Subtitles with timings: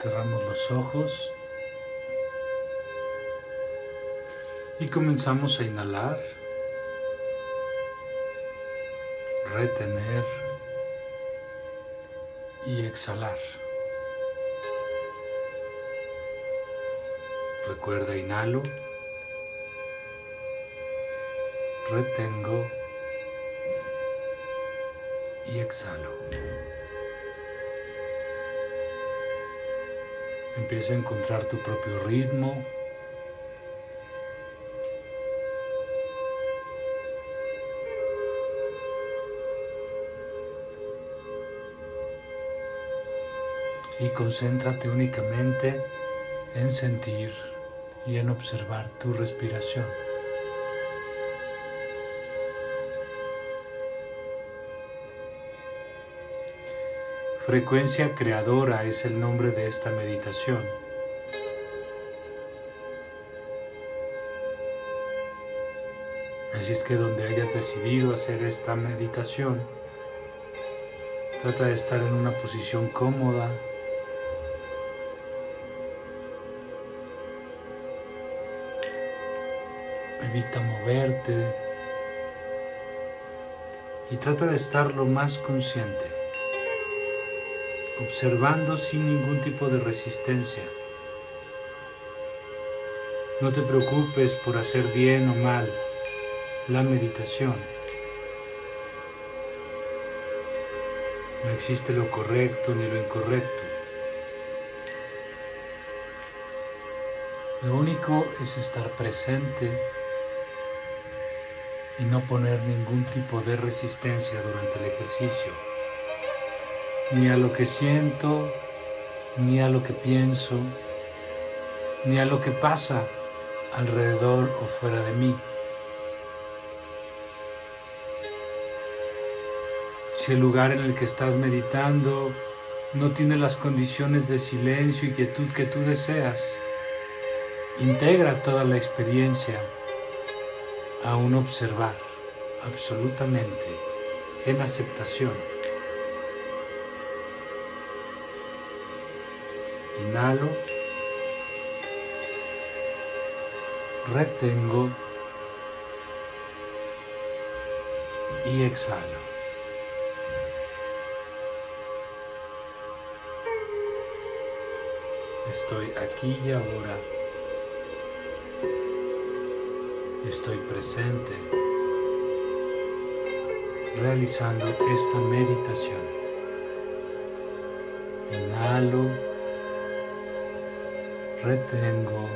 [0.00, 1.32] Cerramos los ojos.
[4.78, 6.22] Y comenzamos a inhalar,
[9.52, 10.24] retener.
[12.64, 13.38] Y exhalar.
[17.66, 18.62] Recuerda, inhalo,
[21.90, 22.70] retengo.
[25.52, 26.57] Y exhalo.
[30.58, 32.62] Empieza a encontrar tu propio ritmo.
[44.00, 45.80] Y concéntrate únicamente
[46.54, 47.32] en sentir
[48.06, 50.07] y en observar tu respiración.
[57.48, 60.62] Frecuencia creadora es el nombre de esta meditación.
[66.54, 69.62] Así es que donde hayas decidido hacer esta meditación,
[71.40, 73.48] trata de estar en una posición cómoda.
[80.30, 81.46] Evita moverte
[84.10, 86.17] y trata de estar lo más consciente
[88.00, 90.62] observando sin ningún tipo de resistencia.
[93.40, 95.70] No te preocupes por hacer bien o mal
[96.68, 97.56] la meditación.
[101.44, 103.62] No existe lo correcto ni lo incorrecto.
[107.62, 109.70] Lo único es estar presente
[111.98, 115.67] y no poner ningún tipo de resistencia durante el ejercicio
[117.12, 118.52] ni a lo que siento,
[119.36, 120.56] ni a lo que pienso,
[122.04, 123.02] ni a lo que pasa
[123.72, 125.34] alrededor o fuera de mí.
[130.14, 132.30] Si el lugar en el que estás meditando
[132.92, 136.44] no tiene las condiciones de silencio y quietud que tú deseas,
[137.80, 139.60] integra toda la experiencia
[141.04, 141.94] a un observar
[142.64, 143.66] absolutamente
[144.44, 145.57] en aceptación.
[150.00, 150.48] Inhalo.
[154.12, 154.90] Retengo.
[158.46, 159.18] Y exhalo.
[165.50, 166.96] Estoy aquí y ahora.
[170.28, 171.32] Estoy presente
[174.00, 176.00] realizando esta meditación.
[178.30, 179.27] Inhalo
[181.48, 182.28] retengo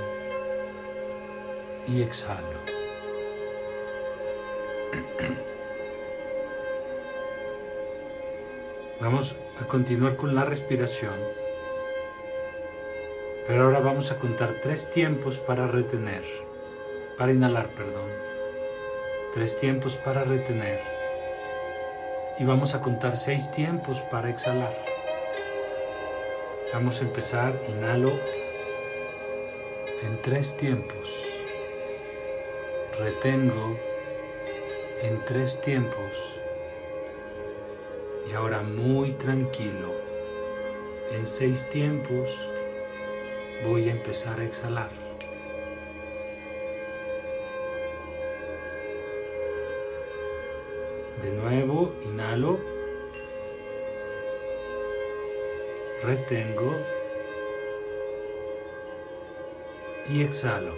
[1.86, 2.62] y exhalo.
[9.00, 11.12] Vamos a continuar con la respiración,
[13.46, 16.24] pero ahora vamos a contar tres tiempos para retener,
[17.18, 18.08] para inhalar, perdón.
[19.34, 20.80] Tres tiempos para retener.
[22.38, 24.74] Y vamos a contar seis tiempos para exhalar.
[26.72, 28.12] Vamos a empezar, inhalo
[30.04, 31.26] en tres tiempos.
[32.98, 33.76] Retengo
[35.02, 36.12] en tres tiempos.
[38.28, 39.92] Y ahora muy tranquilo,
[41.12, 42.30] en seis tiempos
[43.64, 44.90] voy a empezar a exhalar.
[51.22, 52.58] De nuevo, inhalo,
[56.02, 56.74] retengo
[60.08, 60.74] y exhalo.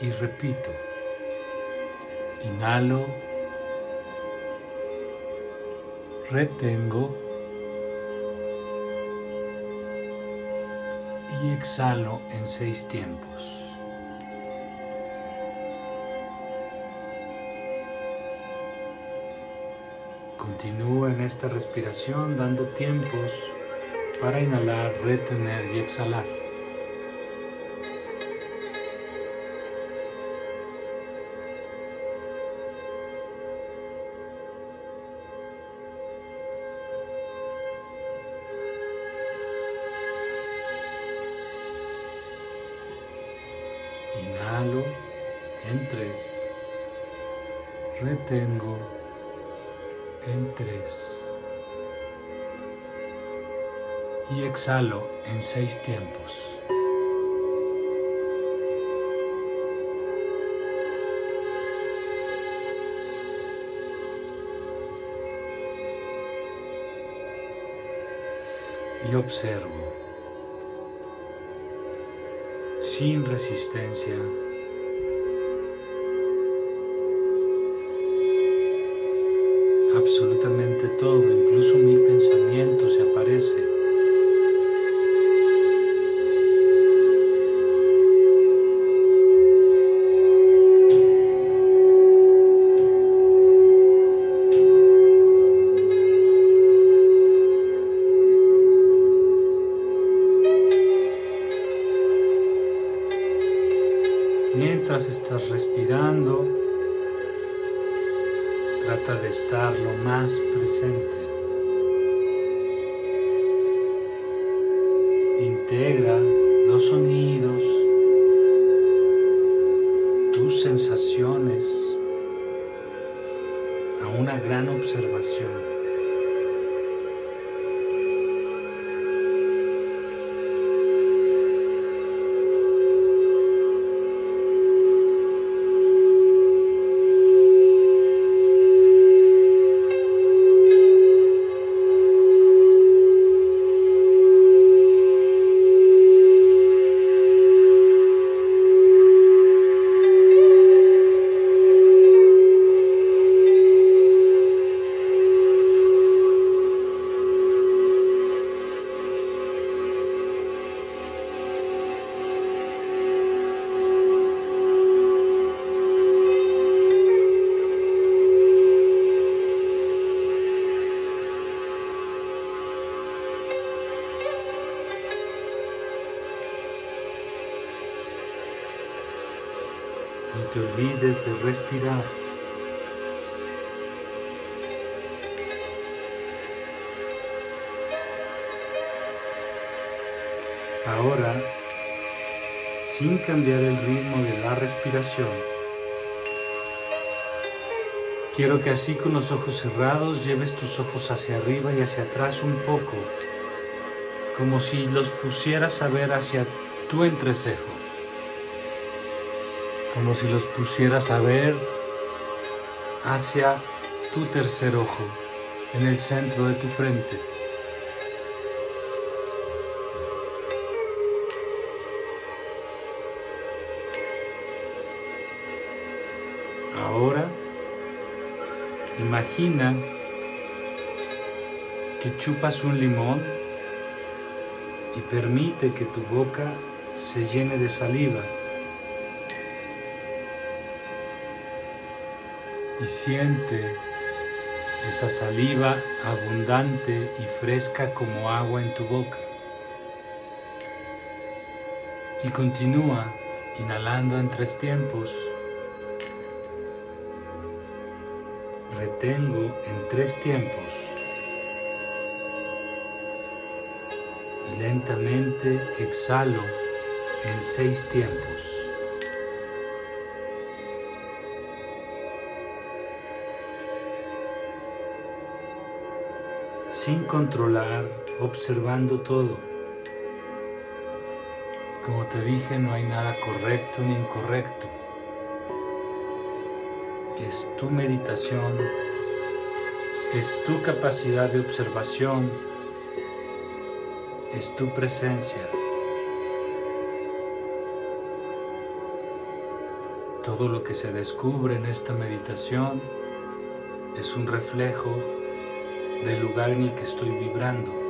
[0.00, 0.70] Y repito,
[2.44, 3.06] inhalo,
[6.30, 7.16] retengo
[11.42, 13.65] y exhalo en seis tiempos.
[20.56, 23.30] Continúa en esta respiración dando tiempos
[24.22, 26.24] para inhalar, retener y exhalar.
[44.22, 44.84] Inhalo
[45.70, 46.40] en tres,
[48.00, 49.05] retengo
[50.26, 51.08] en tres.
[54.36, 56.56] Y exhalo en seis tiempos.
[69.10, 69.92] y observo
[72.82, 74.16] sin resistencia
[181.46, 182.02] respirar.
[190.86, 191.40] Ahora,
[192.84, 195.28] sin cambiar el ritmo de la respiración,
[198.34, 202.42] quiero que así con los ojos cerrados lleves tus ojos hacia arriba y hacia atrás
[202.42, 202.96] un poco,
[204.36, 206.44] como si los pusieras a ver hacia
[206.90, 207.75] tu entrecejo
[209.96, 211.56] como si los pusieras a ver
[213.02, 213.56] hacia
[214.12, 215.02] tu tercer ojo,
[215.72, 217.18] en el centro de tu frente.
[226.78, 227.26] Ahora,
[228.98, 229.74] imagina
[232.02, 233.22] que chupas un limón
[234.94, 236.52] y permite que tu boca
[236.94, 238.20] se llene de saliva.
[242.80, 243.74] Y siente
[244.88, 249.18] esa saliva abundante y fresca como agua en tu boca.
[252.22, 253.12] Y continúa
[253.58, 255.14] inhalando en tres tiempos.
[258.76, 260.72] Retengo en tres tiempos.
[264.52, 266.42] Y lentamente exhalo
[267.24, 268.65] en seis tiempos.
[276.86, 277.84] Sin controlar,
[278.20, 279.36] observando todo.
[281.84, 284.68] Como te dije, no hay nada correcto ni incorrecto.
[287.18, 288.56] Es tu meditación,
[290.14, 292.30] es tu capacidad de observación,
[294.32, 295.42] es tu presencia.
[300.22, 302.80] Todo lo que se descubre en esta meditación
[303.98, 305.15] es un reflejo
[306.04, 307.85] del lugar en el que estoy vibrando.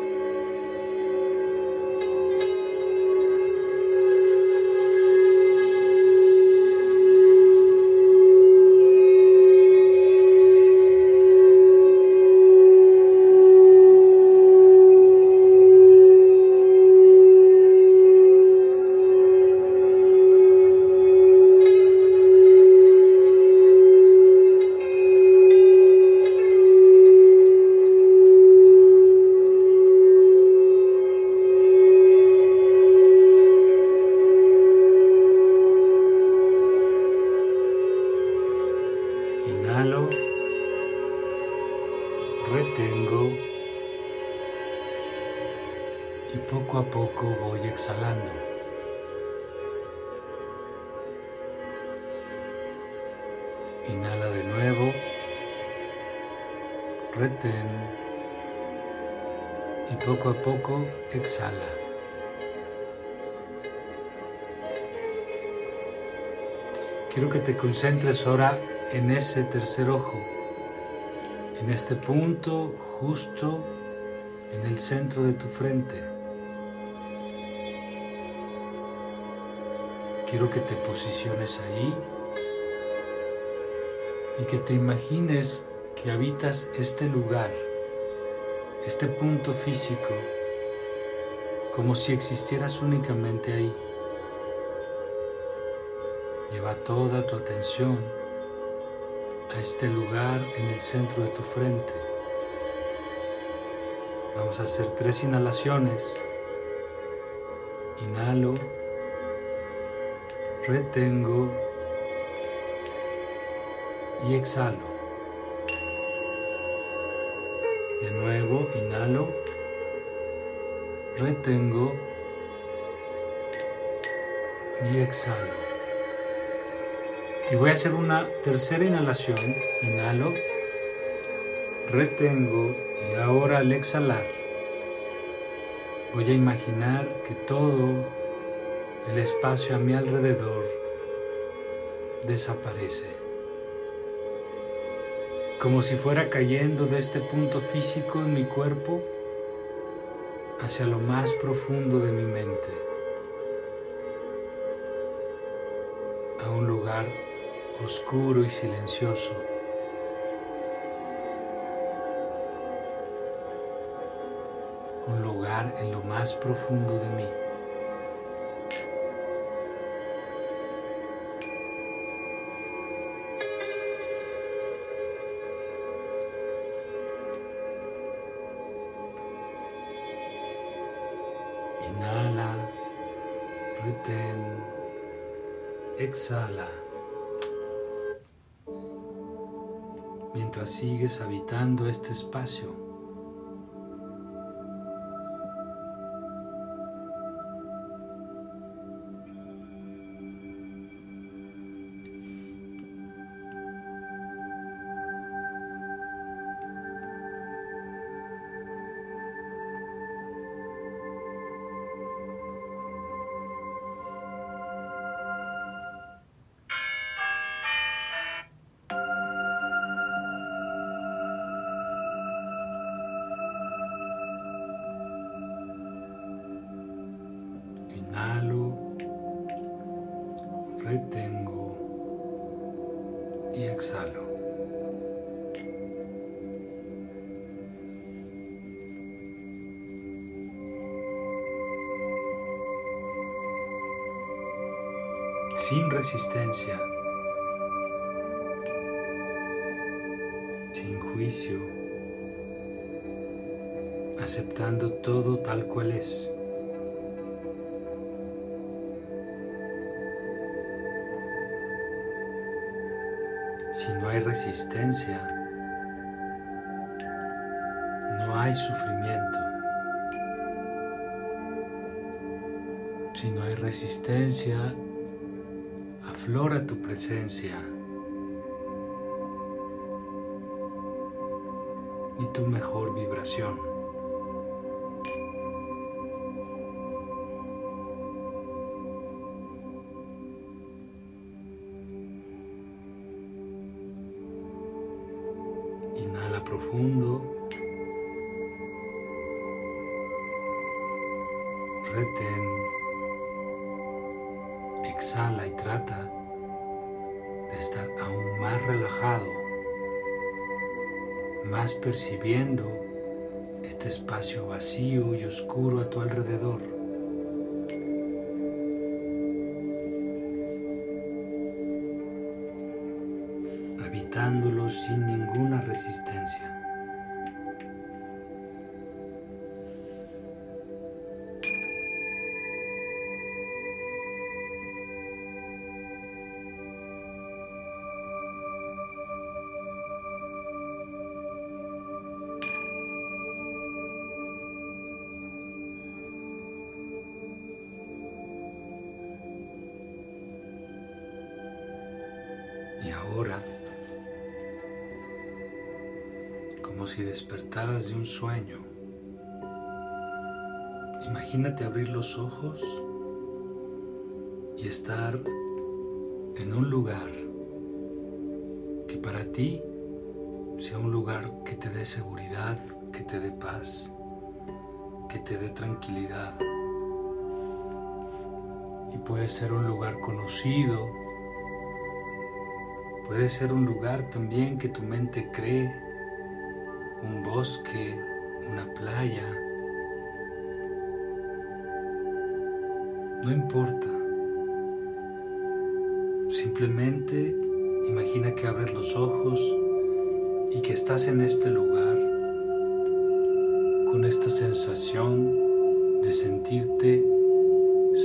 [61.16, 61.66] Exhala.
[67.12, 68.58] Quiero que te concentres ahora
[68.92, 70.18] en ese tercer ojo,
[71.60, 73.64] en este punto justo
[74.52, 76.02] en el centro de tu frente.
[80.28, 81.94] Quiero que te posiciones ahí
[84.40, 87.50] y que te imagines que habitas este lugar,
[88.84, 90.14] este punto físico,
[91.76, 93.76] como si existieras únicamente ahí.
[96.50, 97.98] Lleva toda tu atención
[99.54, 101.92] a este lugar en el centro de tu frente.
[104.36, 106.18] Vamos a hacer tres inhalaciones.
[108.00, 108.54] Inhalo,
[110.66, 111.52] retengo
[114.26, 114.96] y exhalo.
[118.00, 119.28] De nuevo, inhalo,
[121.18, 121.94] retengo
[124.92, 125.54] y exhalo.
[127.50, 129.38] Y voy a hacer una tercera inhalación.
[129.82, 130.34] Inhalo,
[131.90, 132.74] retengo
[133.10, 134.26] y ahora al exhalar
[136.12, 138.04] voy a imaginar que todo
[139.10, 140.64] el espacio a mi alrededor
[142.26, 143.06] desaparece.
[145.60, 149.02] Como si fuera cayendo de este punto físico en mi cuerpo
[150.60, 152.68] hacia lo más profundo de mi mente.
[156.44, 157.06] A un lugar
[157.84, 159.32] oscuro y silencioso.
[165.08, 167.45] Un lugar en lo más profundo de mí.
[181.88, 182.54] Inhala,
[183.84, 184.62] retén,
[185.98, 186.68] exhala.
[190.36, 192.85] mientras sigues habitando este espacio.
[228.08, 228.72] Inhalo,
[230.78, 231.76] retengo
[233.54, 234.26] y exhalo.
[245.54, 246.78] Sin resistencia,
[250.70, 251.60] sin juicio,
[254.22, 256.30] aceptando todo tal cual es.
[264.36, 265.18] Resistencia,
[268.18, 269.38] no hay sufrimiento.
[273.14, 274.74] Si no hay resistencia,
[276.04, 277.56] aflora tu presencia
[282.20, 283.75] y tu mejor vibración.
[312.26, 312.68] Percibiendo
[313.62, 316.60] este espacio vacío y oscuro a tu alrededor.
[323.78, 326.55] habitándolo sin ninguna resistencia.
[357.64, 358.58] De un sueño,
[361.06, 362.62] imagínate abrir los ojos
[364.58, 365.18] y estar
[366.36, 367.10] en un lugar
[368.86, 369.62] que para ti
[370.58, 372.60] sea un lugar que te dé seguridad,
[372.92, 373.90] que te dé paz,
[375.08, 376.38] que te dé tranquilidad.
[378.92, 380.86] Y puede ser un lugar conocido,
[383.06, 385.85] puede ser un lugar también que tu mente cree,
[387.02, 387.98] un bosque,
[388.50, 389.26] una playa.
[393.22, 393.86] No importa.
[396.28, 397.34] Simplemente
[397.88, 399.40] imagina que abres los ojos
[400.50, 401.96] y que estás en este lugar
[403.90, 407.02] con esta sensación de sentirte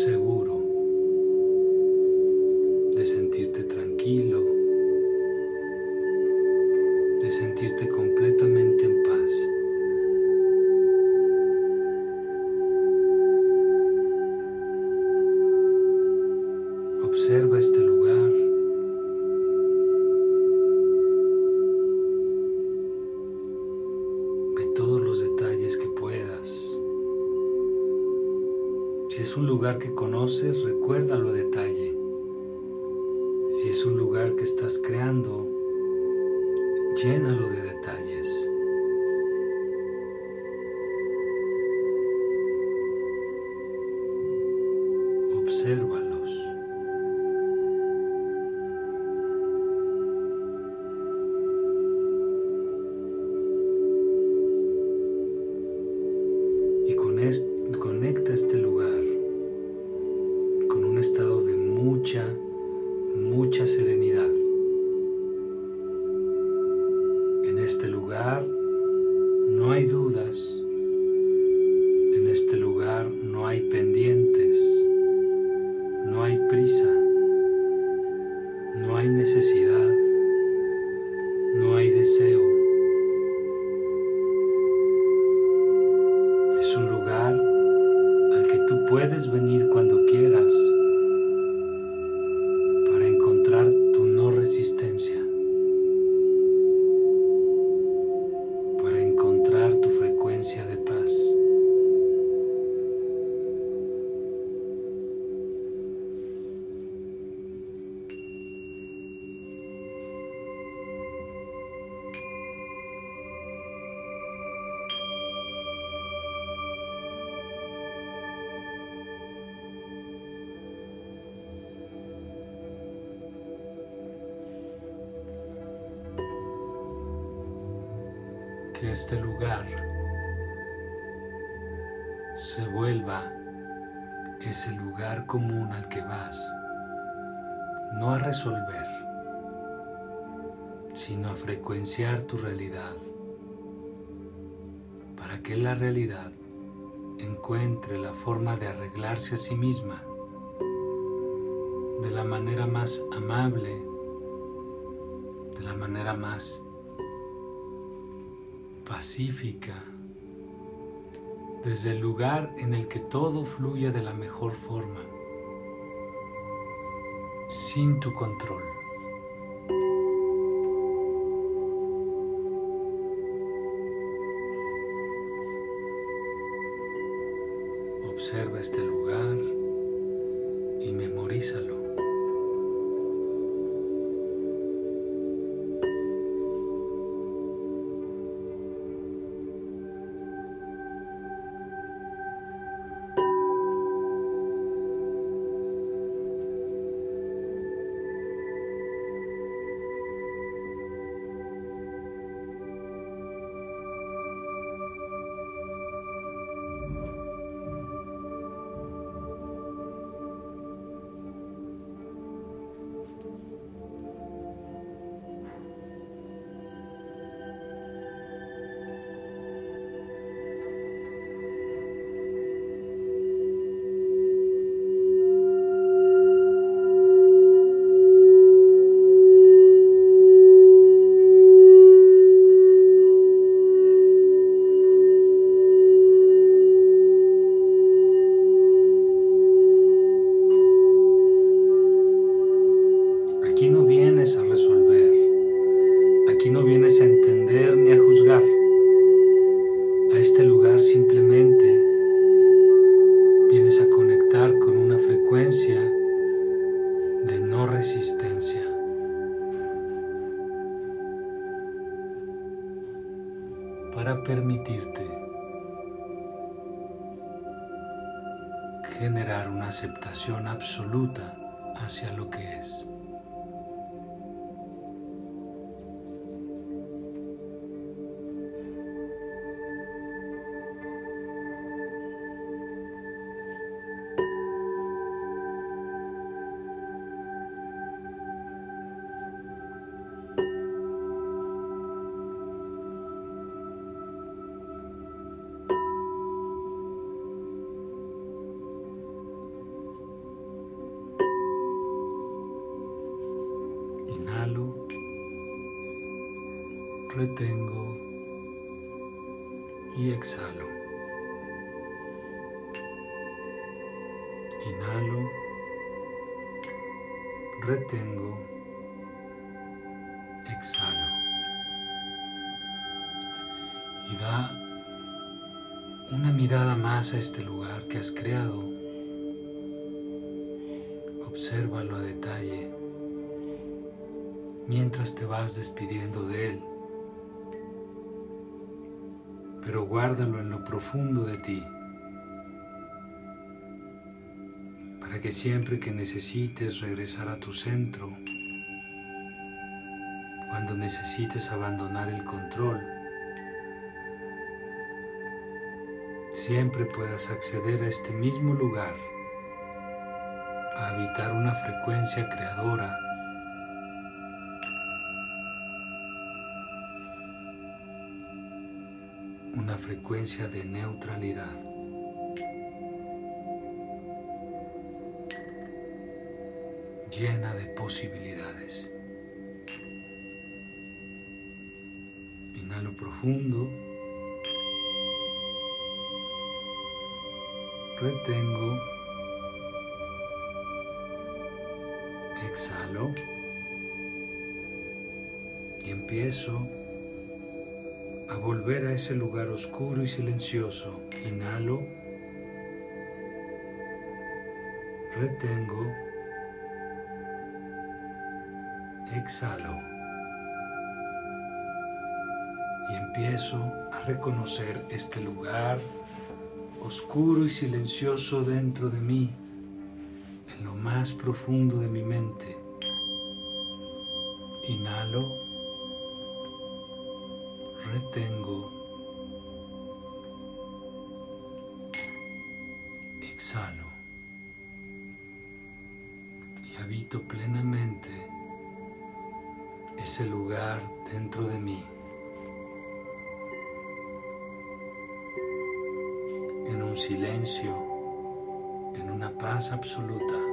[0.05, 0.50] seguro,
[17.12, 18.32] Observa este lugar.
[24.56, 26.80] Ve todos los detalles que puedas.
[29.10, 31.94] Si es un lugar que conoces, recuérdalo a detalle.
[33.62, 35.50] Si es un lugar que estás creando,
[36.96, 38.00] llénalo de detalles.
[63.51, 63.91] Mucha serenidad.
[128.81, 129.67] Que este lugar
[132.35, 133.31] se vuelva
[134.41, 136.35] ese lugar común al que vas,
[137.94, 138.87] no a resolver,
[140.96, 142.96] sino a frecuenciar tu realidad,
[145.15, 146.31] para que la realidad
[147.20, 150.01] encuentre la forma de arreglarse a sí misma
[152.01, 153.79] de la manera más amable,
[155.55, 156.63] de la manera más
[159.01, 159.83] pacífica,
[161.66, 165.00] desde el lugar en el que todo fluya de la mejor forma,
[167.50, 168.80] sin tu control.
[263.94, 265.06] Para permitirte
[268.98, 271.38] generar una aceptación absoluta
[271.75, 272.88] hacia lo que es.
[307.42, 307.98] Retengo
[309.98, 310.68] y exhalo.
[314.68, 315.30] Inhalo,
[317.66, 318.38] retengo,
[320.56, 321.08] exhalo.
[324.12, 324.51] Y da
[326.12, 328.70] una mirada más a este lugar que has creado.
[331.25, 332.72] Obsérvalo a detalle
[334.68, 336.71] mientras te vas despidiendo de él
[339.72, 341.66] pero guárdalo en lo profundo de ti,
[345.00, 348.10] para que siempre que necesites regresar a tu centro,
[350.50, 352.81] cuando necesites abandonar el control,
[356.34, 358.96] siempre puedas acceder a este mismo lugar,
[360.75, 363.00] a habitar una frecuencia creadora
[369.61, 371.71] una frecuencia de neutralidad.
[377.11, 378.89] llena de posibilidades.
[382.55, 383.69] Inhalo profundo.
[388.00, 388.79] Retengo.
[392.50, 393.13] Exhalo.
[395.83, 396.80] Y empiezo
[398.31, 401.01] a volver a ese lugar oscuro y silencioso.
[401.27, 401.81] Inhalo,
[405.17, 405.85] retengo,
[409.13, 409.74] exhalo
[412.89, 413.57] y empiezo
[413.91, 415.79] a reconocer este lugar
[416.81, 419.29] oscuro y silencioso dentro de mí,
[420.57, 422.57] en lo más profundo de mi mente.
[424.70, 425.41] Inhalo
[427.92, 428.72] retengo,
[433.22, 433.88] exhalo
[436.64, 438.10] y habito plenamente
[439.98, 441.84] ese lugar dentro de mí.
[446.68, 447.75] En un silencio,
[448.96, 450.50] en una paz absoluta.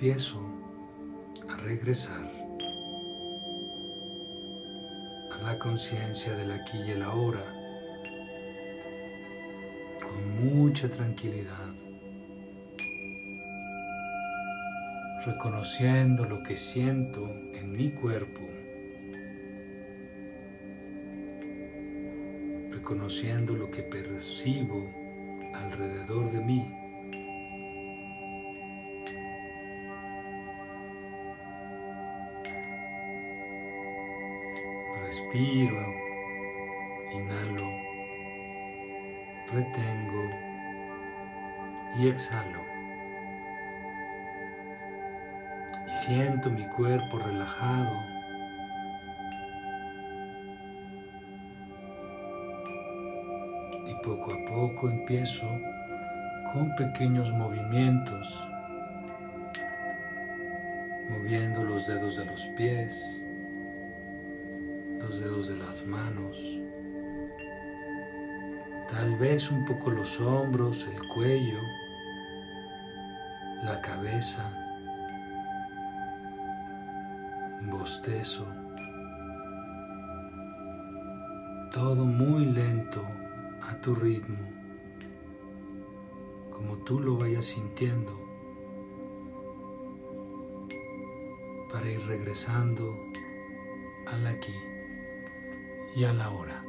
[0.00, 0.40] Empiezo
[1.48, 2.22] a regresar
[5.32, 7.42] a la conciencia del aquí y el ahora
[10.00, 11.74] con mucha tranquilidad.
[15.26, 18.40] reconociendo lo que siento en mi cuerpo,
[22.70, 24.88] reconociendo lo que percibo
[25.54, 26.77] alrededor de mí.
[35.28, 35.94] Respiro,
[37.12, 37.68] inhalo,
[39.52, 40.30] retengo
[41.98, 42.60] y exhalo.
[45.92, 48.00] Siento mi cuerpo relajado.
[53.86, 55.60] Y poco a poco empiezo
[56.54, 58.48] con pequeños movimientos,
[61.10, 63.22] moviendo los dedos de los pies,
[65.08, 66.36] los dedos de las manos,
[68.90, 71.60] tal vez un poco los hombros, el cuello,
[73.62, 74.52] la cabeza,
[77.62, 78.46] bostezo,
[81.72, 83.02] todo muy lento
[83.62, 84.36] a tu ritmo,
[86.50, 88.12] como tú lo vayas sintiendo,
[91.72, 92.94] para ir regresando
[94.06, 94.67] al aquí
[95.94, 96.64] y a la hora.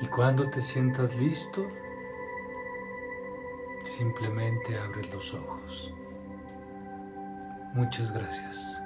[0.00, 1.66] Y cuando te sientas listo,
[3.84, 5.92] simplemente abres los ojos.
[7.74, 8.79] Muchas gracias.